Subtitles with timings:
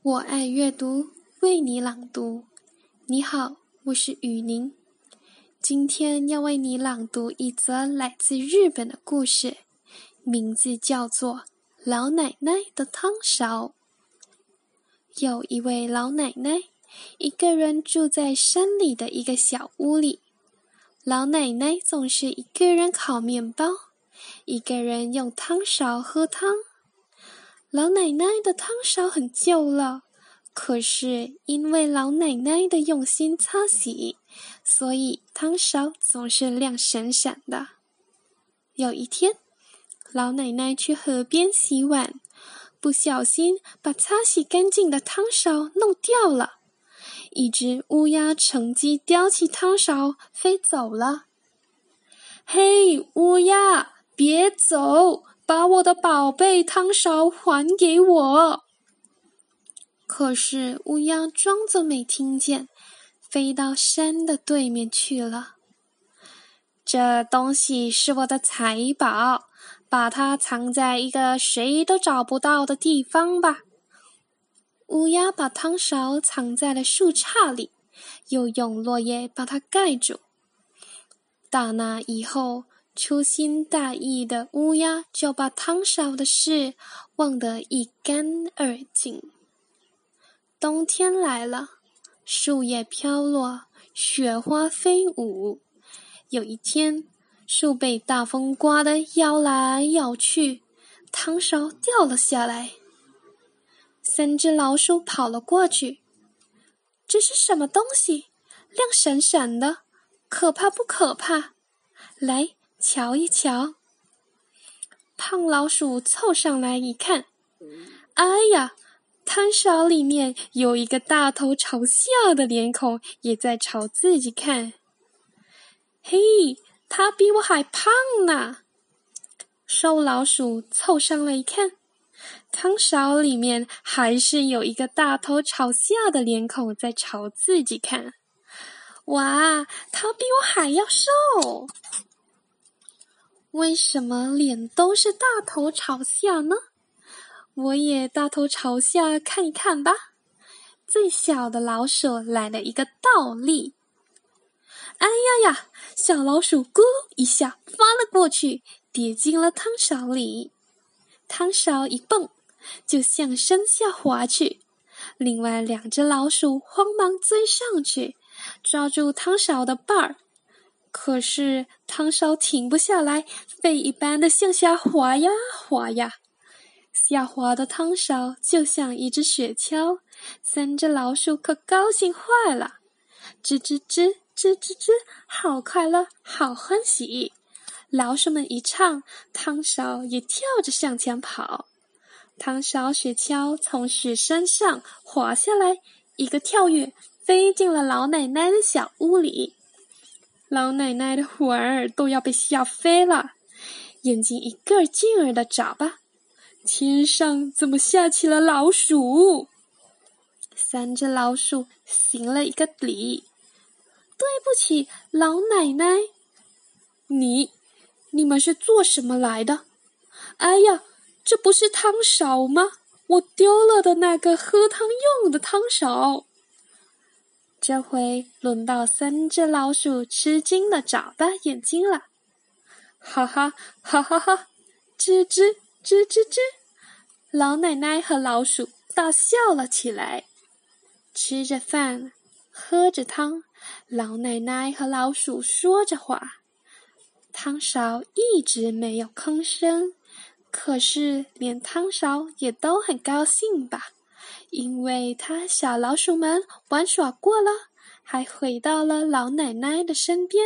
[0.00, 1.08] 我爱阅读，
[1.40, 2.44] 为你朗读。
[3.06, 3.56] 你好，
[3.86, 4.72] 我是雨宁，
[5.60, 9.56] 今天要为你朗读一则来自日本的故事，
[10.22, 11.34] 名字叫做
[11.82, 13.74] 《老奶奶的汤勺》。
[15.20, 16.62] 有一位老奶奶，
[17.18, 20.20] 一个人住在山里的一个小屋里。
[21.02, 23.66] 老奶奶总是一个人烤面包，
[24.44, 26.48] 一个人用汤勺喝汤。
[27.70, 30.04] 老奶奶的汤勺很旧了，
[30.54, 34.16] 可是因为老奶奶的用心擦洗，
[34.64, 37.68] 所以汤勺总是亮闪闪的。
[38.72, 39.36] 有一天，
[40.12, 42.14] 老奶奶去河边洗碗，
[42.80, 46.60] 不小心把擦洗干净的汤勺弄掉了。
[47.32, 51.26] 一只乌鸦乘机叼起汤勺飞走了。
[52.46, 55.24] 嘿，乌鸦，别走！
[55.48, 58.64] 把我的宝贝汤勺还给我！
[60.06, 62.68] 可是乌鸦装作没听见，
[63.30, 65.54] 飞到山的对面去了。
[66.84, 69.44] 这东西是我的财宝，
[69.88, 73.60] 把它藏在一个谁都找不到的地方吧。
[74.88, 77.70] 乌鸦把汤勺藏在了树杈里，
[78.28, 80.20] 又用落叶把它盖住。
[81.48, 82.64] 打那以后。
[83.00, 86.74] 粗心大意的乌鸦就把汤勺的事
[87.14, 89.22] 忘得一干二净。
[90.58, 91.68] 冬天来了，
[92.24, 95.60] 树叶飘落，雪花飞舞。
[96.30, 97.04] 有一天，
[97.46, 100.64] 树被大风刮得摇来摇去，
[101.12, 102.72] 汤勺掉了下来。
[104.02, 106.00] 三只老鼠跑了过去
[107.06, 108.26] ：“这是什么东西？
[108.70, 109.82] 亮闪闪的，
[110.28, 111.54] 可怕不可怕？”
[112.18, 112.56] 来。
[112.80, 113.74] 瞧一瞧，
[115.16, 117.24] 胖老鼠凑上来一看，
[118.14, 118.74] 哎呀，
[119.24, 124.74] 汤勺里面有一个大头朝下的脸孔，也在朝自己看。
[126.02, 126.18] 嘿，
[126.88, 127.92] 他比我还胖
[128.24, 128.58] 呢！
[129.66, 131.72] 瘦老鼠凑上来一看，
[132.52, 138.14] 汤勺里面还是有一个大头朝下的脸孔在朝自己看。
[139.06, 141.66] 哇，他比我还要瘦！
[143.52, 146.54] 为什么脸都是大头朝下呢？
[147.54, 149.92] 我也大头朝下看一看吧。
[150.86, 153.74] 最小的老鼠来了一个倒立，
[154.98, 155.68] 哎呀呀！
[155.96, 156.82] 小老鼠咕
[157.16, 160.52] 一下翻了过去，跌进了汤勺里。
[161.26, 162.28] 汤勺一蹦，
[162.86, 164.60] 就向山下滑去。
[165.16, 168.16] 另外两只老鼠慌忙追上去，
[168.62, 170.16] 抓住汤勺的把儿。
[171.00, 173.24] 可是汤勺停不下来，
[173.62, 176.14] 飞一般的向下滑呀滑呀，
[176.92, 180.00] 下滑的汤勺就像一只雪橇，
[180.42, 182.74] 三只老鼠可高兴坏了，
[183.42, 184.90] 吱吱吱吱吱吱，
[185.26, 187.32] 好快乐，好欢喜！
[187.90, 191.68] 老鼠们一唱，汤勺也跳着向前跑。
[192.38, 195.78] 汤勺雪橇从雪山上滑下来，
[196.16, 196.92] 一个跳跃，
[197.24, 199.54] 飞进了老奶奶的小屋里。
[200.48, 203.32] 老奶奶的魂儿都要被吓飞了，
[204.02, 205.98] 眼睛一个劲儿的眨吧。
[206.64, 209.48] 天上怎么下起了老鼠？
[210.56, 213.24] 三只老鼠行了一个礼
[214.16, 215.84] ：“对不起，老奶奶。”
[217.08, 217.50] 你，
[218.10, 219.64] 你们是做什么来的？
[220.38, 220.82] 哎呀，
[221.24, 222.72] 这不是汤勺吗？
[223.06, 224.88] 我丢了的那个喝汤
[225.22, 226.24] 用的汤勺。
[227.60, 232.04] 这回轮到三只老鼠吃惊的眨巴眼睛了，
[232.98, 233.52] 哈哈
[233.82, 234.48] 哈哈哈！
[234.96, 236.38] 吱吱吱吱吱，
[237.30, 240.24] 老奶奶和老鼠大笑了起来。
[241.14, 242.12] 吃着饭，
[242.50, 243.42] 喝着汤，
[243.88, 246.22] 老奶奶和老鼠说着话，
[247.32, 249.94] 汤勺一直没有吭声。
[250.50, 253.90] 可是连汤勺也都很高兴吧。
[254.50, 257.50] 因为他小老鼠们玩耍过了，
[258.02, 260.44] 还回到了老奶奶的身边。